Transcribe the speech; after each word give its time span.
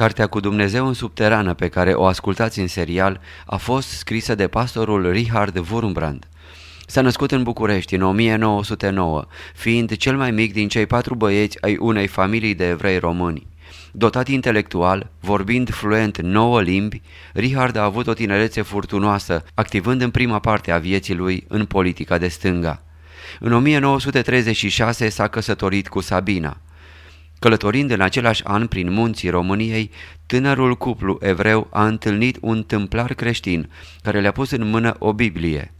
Cartea 0.00 0.26
cu 0.26 0.40
Dumnezeu 0.40 0.86
în 0.86 0.92
subterană 0.92 1.54
pe 1.54 1.68
care 1.68 1.92
o 1.92 2.04
ascultați 2.04 2.60
în 2.60 2.66
serial 2.66 3.20
a 3.46 3.56
fost 3.56 3.88
scrisă 3.88 4.34
de 4.34 4.48
pastorul 4.48 5.10
Richard 5.10 5.70
Wurmbrand. 5.70 6.28
S-a 6.86 7.00
născut 7.00 7.30
în 7.30 7.42
București 7.42 7.94
în 7.94 8.02
1909, 8.02 9.24
fiind 9.54 9.96
cel 9.96 10.16
mai 10.16 10.30
mic 10.30 10.52
din 10.52 10.68
cei 10.68 10.86
patru 10.86 11.14
băieți 11.14 11.62
ai 11.62 11.76
unei 11.80 12.06
familii 12.06 12.54
de 12.54 12.68
evrei 12.68 12.98
români. 12.98 13.46
Dotat 13.92 14.28
intelectual, 14.28 15.10
vorbind 15.20 15.70
fluent 15.70 16.20
nouă 16.20 16.62
limbi, 16.62 17.00
Richard 17.32 17.76
a 17.76 17.84
avut 17.84 18.06
o 18.06 18.12
tinerețe 18.12 18.62
furtunoasă, 18.62 19.44
activând 19.54 20.00
în 20.00 20.10
prima 20.10 20.38
parte 20.38 20.70
a 20.70 20.78
vieții 20.78 21.14
lui 21.14 21.44
în 21.48 21.64
politica 21.64 22.18
de 22.18 22.28
stânga. 22.28 22.82
În 23.40 23.52
1936 23.52 25.08
s-a 25.08 25.28
căsătorit 25.28 25.88
cu 25.88 26.00
Sabina. 26.00 26.56
Călătorind 27.40 27.90
în 27.90 28.00
același 28.00 28.44
an 28.44 28.66
prin 28.66 28.92
munții 28.92 29.28
României, 29.28 29.90
tânărul 30.26 30.76
cuplu 30.76 31.18
evreu 31.20 31.68
a 31.70 31.86
întâlnit 31.86 32.38
un 32.40 32.62
tâmplar 32.62 33.14
creștin 33.14 33.70
care 34.02 34.20
le-a 34.20 34.32
pus 34.32 34.50
în 34.50 34.70
mână 34.70 34.96
o 34.98 35.12
Biblie. 35.12 35.74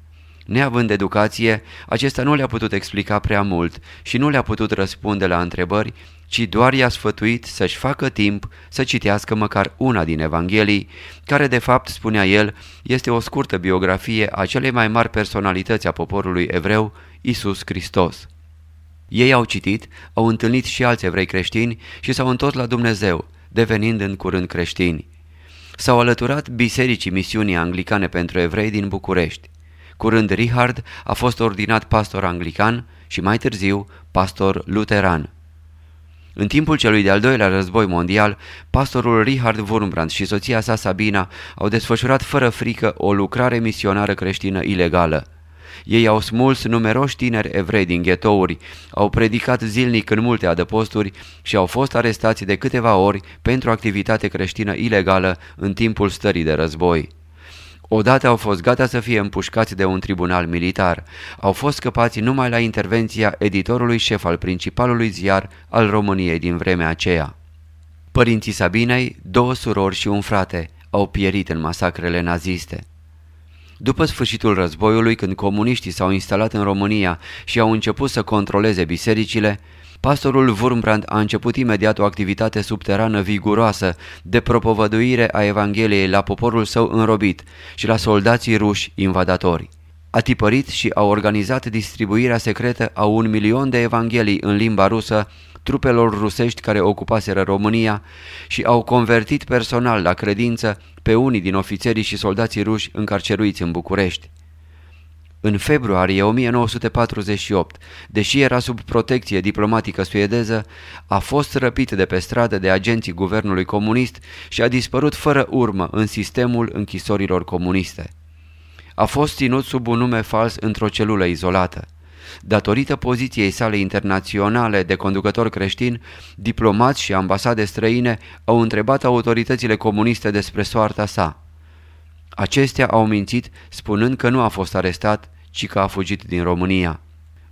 Neavând 0.46 0.90
educație, 0.90 1.62
acesta 1.86 2.22
nu 2.22 2.34
le-a 2.34 2.46
putut 2.46 2.72
explica 2.72 3.18
prea 3.18 3.42
mult 3.42 3.78
și 4.02 4.18
nu 4.18 4.28
le-a 4.28 4.42
putut 4.42 4.70
răspunde 4.70 5.26
la 5.26 5.40
întrebări, 5.40 5.92
ci 6.26 6.38
doar 6.38 6.72
i-a 6.72 6.88
sfătuit 6.88 7.44
să-și 7.44 7.76
facă 7.76 8.08
timp 8.08 8.48
să 8.68 8.84
citească 8.84 9.34
măcar 9.34 9.74
una 9.76 10.04
din 10.04 10.20
Evanghelii, 10.20 10.88
care 11.24 11.46
de 11.46 11.58
fapt, 11.58 11.88
spunea 11.88 12.26
el, 12.26 12.54
este 12.82 13.10
o 13.10 13.20
scurtă 13.20 13.56
biografie 13.56 14.28
a 14.32 14.46
celei 14.46 14.70
mai 14.70 14.88
mari 14.88 15.10
personalități 15.10 15.86
a 15.86 15.92
poporului 15.92 16.48
evreu, 16.50 16.92
Isus 17.20 17.62
Hristos. 17.64 18.28
Ei 19.10 19.32
au 19.32 19.44
citit, 19.44 19.88
au 20.12 20.26
întâlnit 20.26 20.64
și 20.64 20.84
alți 20.84 21.04
evrei 21.04 21.26
creștini 21.26 21.80
și 22.00 22.12
s-au 22.12 22.28
întors 22.28 22.54
la 22.54 22.66
Dumnezeu, 22.66 23.28
devenind 23.48 24.00
în 24.00 24.16
curând 24.16 24.46
creștini. 24.46 25.06
S-au 25.76 26.00
alăturat 26.00 26.48
bisericii 26.48 27.10
misiunii 27.10 27.56
anglicane 27.56 28.08
pentru 28.08 28.38
evrei 28.38 28.70
din 28.70 28.88
București. 28.88 29.50
Curând 29.96 30.30
Richard 30.30 30.82
a 31.04 31.12
fost 31.12 31.40
ordinat 31.40 31.84
pastor 31.84 32.24
anglican 32.24 32.84
și 33.06 33.20
mai 33.20 33.38
târziu 33.38 33.86
pastor 34.10 34.62
luteran. 34.66 35.30
În 36.34 36.46
timpul 36.46 36.76
celui 36.76 37.02
de-al 37.02 37.20
doilea 37.20 37.48
război 37.48 37.86
mondial, 37.86 38.38
pastorul 38.70 39.22
Richard 39.22 39.68
Wurmbrand 39.68 40.10
și 40.10 40.24
soția 40.24 40.60
sa 40.60 40.74
Sabina 40.74 41.28
au 41.54 41.68
desfășurat 41.68 42.22
fără 42.22 42.48
frică 42.48 42.94
o 42.96 43.12
lucrare 43.12 43.58
misionară 43.58 44.14
creștină 44.14 44.62
ilegală. 44.62 45.26
Ei 45.84 46.06
au 46.06 46.20
smuls 46.20 46.64
numeroși 46.64 47.16
tineri 47.16 47.50
evrei 47.52 47.84
din 47.84 48.02
ghetouri, 48.02 48.58
au 48.90 49.08
predicat 49.08 49.60
zilnic 49.60 50.10
în 50.10 50.20
multe 50.20 50.46
adăposturi 50.46 51.12
și 51.42 51.56
au 51.56 51.66
fost 51.66 51.94
arestați 51.94 52.44
de 52.44 52.56
câteva 52.56 52.96
ori 52.96 53.20
pentru 53.42 53.70
activitate 53.70 54.28
creștină 54.28 54.74
ilegală 54.74 55.38
în 55.56 55.72
timpul 55.72 56.08
stării 56.08 56.44
de 56.44 56.52
război. 56.52 57.08
Odată 57.92 58.26
au 58.26 58.36
fost 58.36 58.60
gata 58.60 58.86
să 58.86 59.00
fie 59.00 59.18
împușcați 59.18 59.76
de 59.76 59.84
un 59.84 60.00
tribunal 60.00 60.46
militar. 60.46 61.04
Au 61.40 61.52
fost 61.52 61.76
scăpați 61.76 62.20
numai 62.20 62.50
la 62.50 62.58
intervenția 62.58 63.34
editorului 63.38 63.98
șef 63.98 64.24
al 64.24 64.36
principalului 64.36 65.08
ziar 65.08 65.48
al 65.68 65.90
României 65.90 66.38
din 66.38 66.56
vremea 66.56 66.88
aceea. 66.88 67.36
Părinții 68.12 68.52
Sabinei, 68.52 69.16
două 69.22 69.54
surori 69.54 69.94
și 69.94 70.08
un 70.08 70.20
frate, 70.20 70.70
au 70.90 71.06
pierit 71.06 71.48
în 71.48 71.60
masacrele 71.60 72.20
naziste. 72.20 72.84
După 73.82 74.04
sfârșitul 74.04 74.54
războiului, 74.54 75.14
când 75.14 75.34
comuniștii 75.34 75.90
s-au 75.90 76.10
instalat 76.10 76.52
în 76.52 76.62
România 76.62 77.18
și 77.44 77.58
au 77.60 77.72
început 77.72 78.10
să 78.10 78.22
controleze 78.22 78.84
bisericile, 78.84 79.60
pastorul 80.00 80.56
Wurmbrand 80.60 81.02
a 81.06 81.18
început 81.18 81.56
imediat 81.56 81.98
o 81.98 82.04
activitate 82.04 82.60
subterană 82.60 83.20
viguroasă 83.20 83.96
de 84.22 84.40
propovăduire 84.40 85.28
a 85.32 85.44
Evangheliei 85.44 86.08
la 86.08 86.22
poporul 86.22 86.64
său 86.64 86.88
înrobit 86.92 87.42
și 87.74 87.86
la 87.86 87.96
soldații 87.96 88.56
ruși 88.56 88.92
invadatori. 88.94 89.68
A 90.10 90.20
tipărit 90.20 90.68
și 90.68 90.90
a 90.94 91.02
organizat 91.02 91.66
distribuirea 91.66 92.38
secretă 92.38 92.90
a 92.94 93.04
un 93.04 93.30
milion 93.30 93.70
de 93.70 93.80
evanghelii 93.80 94.38
în 94.40 94.56
limba 94.56 94.86
rusă 94.86 95.28
trupelor 95.62 96.18
rusești 96.18 96.60
care 96.60 96.80
ocupaseră 96.80 97.42
România 97.42 98.02
și 98.48 98.62
au 98.62 98.82
convertit 98.82 99.44
personal 99.44 100.02
la 100.02 100.12
credință 100.12 100.80
pe 101.02 101.14
unii 101.14 101.40
din 101.40 101.54
ofițerii 101.54 102.02
și 102.02 102.16
soldații 102.16 102.62
ruși 102.62 102.90
încarceruiți 102.92 103.62
în 103.62 103.70
București. 103.70 104.30
În 105.42 105.58
februarie 105.58 106.22
1948, 106.22 107.82
deși 108.08 108.40
era 108.40 108.58
sub 108.58 108.80
protecție 108.80 109.40
diplomatică 109.40 110.02
suedeză, 110.02 110.66
a 111.06 111.18
fost 111.18 111.54
răpit 111.54 111.90
de 111.90 112.04
pe 112.04 112.18
stradă 112.18 112.58
de 112.58 112.70
agenții 112.70 113.12
guvernului 113.12 113.64
comunist 113.64 114.18
și 114.48 114.62
a 114.62 114.68
dispărut 114.68 115.14
fără 115.14 115.46
urmă 115.50 115.88
în 115.92 116.06
sistemul 116.06 116.70
închisorilor 116.72 117.44
comuniste. 117.44 118.10
A 118.94 119.04
fost 119.04 119.36
ținut 119.36 119.64
sub 119.64 119.86
un 119.86 119.98
nume 119.98 120.20
fals 120.20 120.56
într-o 120.56 120.88
celulă 120.88 121.24
izolată. 121.24 121.86
Datorită 122.40 122.96
poziției 122.96 123.50
sale 123.50 123.76
internaționale 123.76 124.82
de 124.82 124.94
conducător 124.94 125.48
creștin, 125.48 126.02
diplomați 126.36 127.02
și 127.02 127.12
ambasade 127.12 127.64
străine 127.64 128.18
au 128.44 128.60
întrebat 128.60 129.04
autoritățile 129.04 129.76
comuniste 129.76 130.30
despre 130.30 130.62
soarta 130.62 131.06
sa. 131.06 131.42
Acestea 132.28 132.86
au 132.86 133.06
mințit 133.06 133.50
spunând 133.68 134.16
că 134.16 134.28
nu 134.28 134.40
a 134.40 134.48
fost 134.48 134.74
arestat, 134.74 135.30
ci 135.50 135.66
că 135.66 135.78
a 135.78 135.86
fugit 135.86 136.22
din 136.22 136.42
România. 136.42 137.00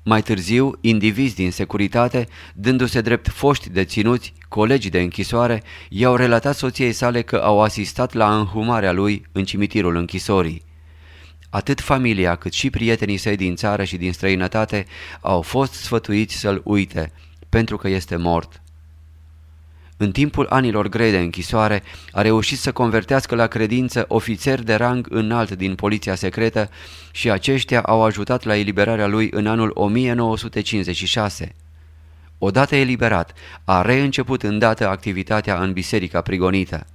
Mai 0.03 0.23
târziu, 0.23 0.79
indivizi 0.81 1.35
din 1.35 1.51
securitate, 1.51 2.29
dându-se 2.55 3.01
drept 3.01 3.29
foști 3.29 3.71
deținuți, 3.71 4.33
colegi 4.49 4.89
de 4.89 5.01
închisoare, 5.01 5.63
i-au 5.89 6.17
relatat 6.17 6.57
soției 6.57 6.93
sale 6.93 7.23
că 7.23 7.37
au 7.37 7.63
asistat 7.63 8.13
la 8.13 8.37
înhumarea 8.37 8.93
lui 8.93 9.27
în 9.33 9.45
cimitirul 9.45 9.97
închisorii. 9.97 10.68
Atât 11.51 11.81
familia 11.81 12.35
cât 12.35 12.53
și 12.53 12.71
prietenii 12.71 13.17
săi 13.17 13.37
din 13.37 13.57
țară 13.57 13.85
și 13.85 13.97
din 13.97 14.13
străinătate 14.13 14.87
au 15.21 15.43
fost 15.43 15.73
sfătuiți 15.73 16.37
să-l 16.37 16.61
uite, 16.65 17.13
pentru 17.49 17.77
că 17.77 17.89
este 17.89 18.17
mort. 18.17 18.63
În 20.01 20.13
timpul 20.13 20.47
anilor 20.49 20.89
grei 20.89 21.11
de 21.11 21.19
închisoare, 21.19 21.83
a 22.13 22.23
reușit 22.23 22.59
să 22.59 22.73
convertească 22.73 23.35
la 23.35 23.47
credință 23.47 24.05
ofițeri 24.09 24.65
de 24.65 24.75
rang 24.75 25.07
înalt 25.11 25.51
din 25.51 25.75
poliția 25.75 26.15
secretă 26.15 26.71
și 27.11 27.31
aceștia 27.31 27.81
au 27.81 28.03
ajutat 28.03 28.45
la 28.45 28.57
eliberarea 28.57 29.07
lui 29.07 29.29
în 29.31 29.47
anul 29.47 29.71
1956. 29.75 31.55
Odată 32.39 32.77
eliberat, 32.77 33.33
a 33.65 33.83
reînceput 33.83 34.43
îndată 34.43 34.89
activitatea 34.89 35.61
în 35.61 35.73
biserica 35.73 36.21
prigonită. 36.21 36.87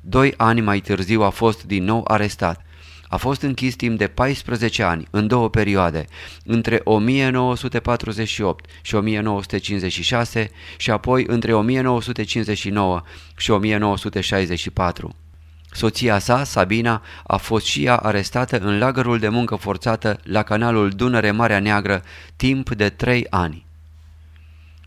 Doi 0.00 0.34
ani 0.36 0.60
mai 0.60 0.80
târziu 0.80 1.22
a 1.22 1.30
fost 1.30 1.64
din 1.64 1.84
nou 1.84 2.04
arestat. 2.06 2.64
A 3.08 3.16
fost 3.16 3.42
închis 3.42 3.74
timp 3.74 3.98
de 3.98 4.06
14 4.06 4.82
ani, 4.82 5.06
în 5.10 5.26
două 5.26 5.48
perioade, 5.48 6.06
între 6.44 6.80
1948 6.84 8.64
și 8.82 8.94
1956 8.94 10.50
și 10.76 10.90
apoi 10.90 11.24
între 11.26 11.52
1959 11.52 13.02
și 13.36 13.50
1964. 13.50 15.14
Soția 15.70 16.18
sa, 16.18 16.44
Sabina, 16.44 17.02
a 17.26 17.36
fost 17.36 17.66
și 17.66 17.84
ea 17.84 17.96
arestată 17.96 18.58
în 18.58 18.78
lagărul 18.78 19.18
de 19.18 19.28
muncă 19.28 19.54
forțată 19.54 20.20
la 20.22 20.42
canalul 20.42 20.90
Dunăre-Marea 20.90 21.60
Neagră 21.60 22.02
timp 22.36 22.70
de 22.70 22.88
trei 22.88 23.26
ani. 23.30 23.67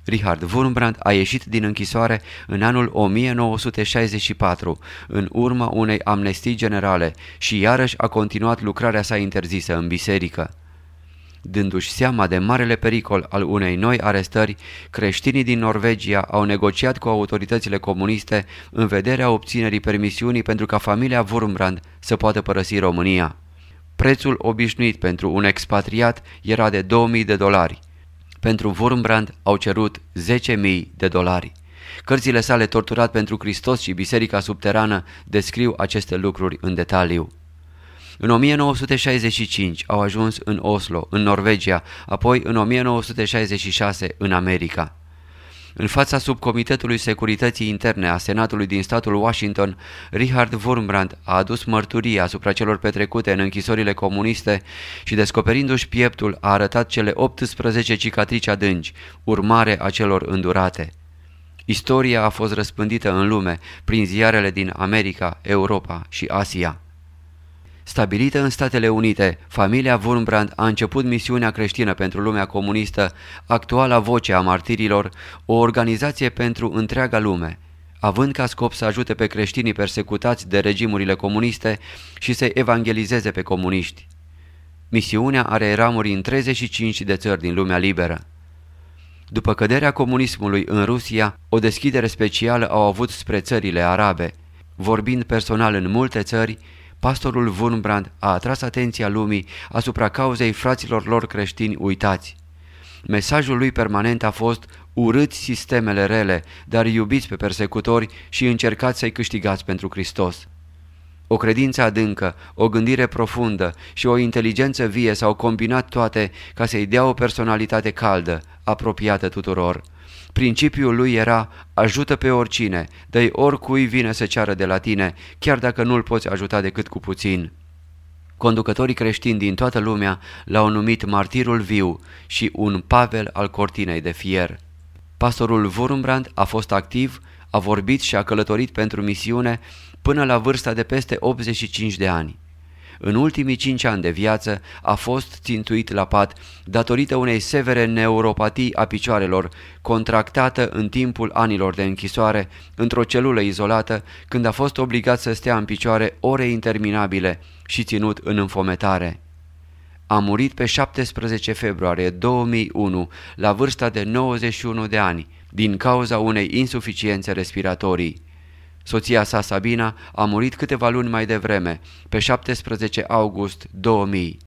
Richard 0.06 0.52
Wurmbrand 0.54 0.96
a 1.00 1.12
ieșit 1.12 1.44
din 1.44 1.64
închisoare 1.64 2.22
în 2.48 2.62
anul 2.62 2.90
1964, 2.94 4.80
în 5.08 5.28
urma 5.32 5.70
unei 5.74 6.02
amnestii 6.04 6.56
generale 6.56 7.14
și 7.38 7.60
iarăși 7.60 7.98
a 7.98 8.08
continuat 8.08 8.62
lucrarea 8.62 9.02
sa 9.02 9.18
interzisă 9.18 9.76
în 9.76 9.88
biserică. 9.88 10.54
Dându-și 11.42 11.92
seama 11.92 12.28
de 12.28 12.38
marele 12.38 12.76
pericol 12.76 13.26
al 13.30 13.44
unei 13.44 13.76
noi 13.76 14.00
arestări, 14.00 14.56
creștinii 14.90 15.44
din 15.44 15.60
Norvegia 15.60 16.22
au 16.22 16.44
negociat 16.44 16.98
cu 16.98 17.10
autoritățile 17.10 17.78
comuniste 17.78 18.46
în 18.72 18.88
vederea 18.88 19.30
obținerii 19.30 19.80
permisiunii 19.80 20.44
pentru 20.44 20.66
ca 20.66 20.78
familia 20.78 21.26
Wurmbrand 21.32 21.80
să 22.00 22.16
poată 22.16 22.42
părăsi 22.42 22.78
România. 22.78 23.36
Prețul 23.96 24.36
obișnuit 24.38 24.96
pentru 24.96 25.32
un 25.32 25.44
expatriat 25.44 26.22
era 26.42 26.70
de 26.70 26.82
2000 26.82 27.24
de 27.24 27.36
dolari. 27.36 27.80
Pentru 28.42 28.76
Wurmbrand 28.80 29.34
au 29.44 29.58
cerut 29.58 29.98
10.000 29.98 30.82
de 30.96 31.08
dolari. 31.08 31.52
Cărțile 32.04 32.42
sale 32.42 32.66
torturat 32.66 33.12
pentru 33.12 33.38
Hristos 33.40 33.82
și 33.82 33.94
biserica 33.94 34.40
subterană 34.40 35.04
descriu 35.26 35.74
aceste 35.78 36.16
lucruri 36.16 36.58
în 36.62 36.74
detaliu. 36.74 37.32
În 38.18 38.30
1965 38.30 39.84
au 39.88 40.02
ajuns 40.02 40.38
în 40.44 40.60
Oslo, 40.62 41.08
în 41.10 41.22
Norvegia, 41.22 41.84
apoi 42.06 42.42
în 42.44 42.56
1966 42.56 44.16
în 44.18 44.32
America. 44.32 44.96
În 45.74 45.88
fața 45.88 46.18
subcomitetului 46.18 46.98
securității 46.98 47.68
interne 47.68 48.10
a 48.10 48.18
Senatului 48.18 48.66
din 48.66 48.84
statul 48.84 49.16
Washington, 49.16 49.78
Richard 50.10 50.64
Wurmbrand 50.66 51.18
a 51.24 51.36
adus 51.36 51.64
mărturii 51.64 52.20
asupra 52.20 52.52
celor 52.52 52.78
petrecute 52.78 53.32
în 53.32 53.40
închisorile 53.40 53.94
comuniste 53.94 54.62
și 55.04 55.16
descoperindu-și 55.16 55.88
pieptul 55.88 56.38
a 56.42 56.52
arătat 56.52 56.88
cele 56.88 57.12
18 57.14 57.96
cicatrici 57.96 58.48
adânci, 58.48 58.94
urmare 59.24 59.82
a 59.82 59.90
celor 59.90 60.22
îndurate. 60.22 60.92
Istoria 61.66 62.24
a 62.24 62.30
fost 62.30 62.54
răspândită 62.54 63.12
în 63.12 63.28
lume 63.28 63.60
prin 63.84 64.06
ziarele 64.06 64.52
din 64.52 64.74
America, 64.76 65.40
Europa 65.42 66.02
și 66.10 66.26
Asia. 66.26 66.82
Stabilită 67.92 68.42
în 68.42 68.50
Statele 68.50 68.90
Unite, 68.90 69.38
familia 69.48 70.00
Wurmbrand 70.04 70.54
a 70.56 70.66
început 70.66 71.06
misiunea 71.06 71.52
creștină 71.52 71.94
pentru 71.94 72.22
lumea 72.22 72.46
comunistă, 72.46 73.14
actuala 73.46 74.00
voce 74.00 74.34
a 74.34 74.40
martirilor, 74.40 75.10
o 75.46 75.54
organizație 75.54 76.30
pentru 76.30 76.72
întreaga 76.74 77.20
lume, 77.20 77.60
având 78.00 78.34
ca 78.34 78.46
scop 78.46 78.74
să 78.74 78.86
ajute 78.86 79.14
pe 79.14 79.28
creștinii 79.28 79.74
persecutați 79.74 80.50
de 80.50 80.60
regimurile 80.60 81.14
comuniste 81.14 81.80
și 82.20 82.34
să 82.34 82.52
evangelizeze 82.54 83.32
pe 83.32 83.42
comuniști. 83.42 84.08
Misiunea 84.90 85.44
are 85.44 85.74
ramuri 85.74 86.14
în 86.14 86.22
35 86.22 87.02
de 87.02 87.16
țări 87.16 87.42
din 87.42 87.54
lumea 87.54 87.78
liberă. 87.78 88.26
După 89.28 89.54
căderea 89.54 89.92
comunismului 89.92 90.64
în 90.68 90.84
Rusia, 90.86 91.40
o 91.50 91.60
deschidere 91.60 92.08
specială 92.08 92.70
au 92.70 92.82
avut 92.82 93.10
spre 93.10 93.40
țările 93.40 93.82
arabe. 93.82 94.34
Vorbind 94.76 95.24
personal 95.24 95.74
în 95.74 95.90
multe 95.90 96.22
țări, 96.22 96.58
pastorul 97.02 97.54
Wurmbrand 97.60 98.12
a 98.20 98.32
atras 98.32 98.62
atenția 98.62 99.08
lumii 99.08 99.48
asupra 99.70 100.10
cauzei 100.10 100.52
fraților 100.52 101.08
lor 101.08 101.28
creștini 101.28 101.76
uitați. 101.80 102.36
Mesajul 103.08 103.58
lui 103.58 103.72
permanent 103.72 104.24
a 104.24 104.32
fost 104.32 104.64
urâți 104.94 105.38
sistemele 105.38 106.06
rele, 106.06 106.44
dar 106.66 106.86
iubiți 106.86 107.28
pe 107.28 107.36
persecutori 107.36 108.08
și 108.30 108.48
încercați 108.48 109.00
să-i 109.00 109.12
câștigați 109.12 109.66
pentru 109.66 109.88
Hristos. 109.92 110.48
O 111.28 111.38
credință 111.38 111.82
adâncă, 111.82 112.36
o 112.54 112.70
gândire 112.70 113.08
profundă 113.08 113.74
și 113.94 114.08
o 114.08 114.18
inteligență 114.18 114.86
vie 114.86 115.14
s-au 115.14 115.34
combinat 115.34 115.90
toate 115.90 116.32
ca 116.54 116.66
să-i 116.66 116.86
dea 116.86 117.06
o 117.06 117.14
personalitate 117.14 117.92
caldă, 117.92 118.42
apropiată 118.64 119.30
tuturor. 119.30 119.82
Principiul 120.34 120.96
lui 120.96 121.14
era, 121.14 121.50
ajută 121.74 122.16
pe 122.16 122.30
oricine, 122.30 122.88
dă 123.08 123.30
oricui 123.32 123.86
vine 123.86 124.12
să 124.12 124.26
ceară 124.26 124.54
de 124.54 124.66
la 124.66 124.78
tine, 124.78 125.14
chiar 125.40 125.60
dacă 125.60 125.84
nu-l 125.84 126.04
poți 126.04 126.28
ajuta 126.30 126.62
decât 126.62 126.88
cu 126.88 127.00
puțin. 127.00 127.52
Conducătorii 128.38 128.94
creștini 128.94 129.40
din 129.40 129.56
toată 129.56 129.80
lumea 129.80 130.20
l-au 130.46 130.70
numit 130.70 131.06
martirul 131.06 131.60
viu 131.60 132.00
și 132.28 132.50
un 132.54 132.84
Pavel 132.88 133.30
al 133.34 133.50
cortinei 133.50 134.02
de 134.02 134.12
fier. 134.12 134.60
Pastorul 135.18 135.72
Wurmbrand 135.78 136.32
a 136.34 136.44
fost 136.44 136.72
activ, 136.72 137.22
a 137.50 137.60
vorbit 137.60 138.02
și 138.02 138.16
a 138.16 138.24
călătorit 138.24 138.72
pentru 138.72 139.02
misiune 139.02 139.60
până 140.02 140.24
la 140.24 140.38
vârsta 140.38 140.74
de 140.74 140.84
peste 140.84 141.16
85 141.20 141.96
de 141.96 142.08
ani. 142.08 142.40
În 143.04 143.16
ultimii 143.16 143.56
cinci 143.56 143.84
ani 143.84 144.02
de 144.02 144.10
viață 144.10 144.62
a 144.82 144.96
fost 144.96 145.40
țintuit 145.44 145.92
la 145.92 146.06
pat 146.06 146.34
datorită 146.64 147.16
unei 147.16 147.40
severe 147.40 147.86
neuropatii 147.86 148.76
a 148.76 148.86
picioarelor, 148.86 149.50
contractată 149.82 150.70
în 150.70 150.90
timpul 150.90 151.32
anilor 151.34 151.76
de 151.76 151.84
închisoare, 151.84 152.50
într-o 152.76 153.04
celulă 153.04 153.42
izolată, 153.42 154.04
când 154.28 154.46
a 154.46 154.52
fost 154.52 154.78
obligat 154.78 155.20
să 155.20 155.34
stea 155.34 155.58
în 155.58 155.66
picioare 155.66 156.18
ore 156.20 156.46
interminabile 156.46 157.40
și 157.66 157.84
ținut 157.84 158.18
în 158.18 158.38
înfometare. 158.38 159.20
A 160.08 160.20
murit 160.20 160.54
pe 160.54 160.66
17 160.66 161.52
februarie 161.52 162.10
2001, 162.10 163.10
la 163.36 163.54
vârsta 163.54 163.90
de 163.90 164.04
91 164.04 164.88
de 164.88 164.98
ani, 164.98 165.28
din 165.50 165.78
cauza 165.78 166.18
unei 166.20 166.48
insuficiențe 166.52 167.32
respiratorii. 167.32 168.22
Soția 168.84 169.24
sa, 169.24 169.42
Sabina, 169.42 169.96
a 170.14 170.26
murit 170.26 170.56
câteva 170.56 170.90
luni 170.90 171.10
mai 171.10 171.26
devreme, 171.26 171.80
pe 172.10 172.20
17 172.20 173.04
august 173.08 173.68
2000. 173.72 174.40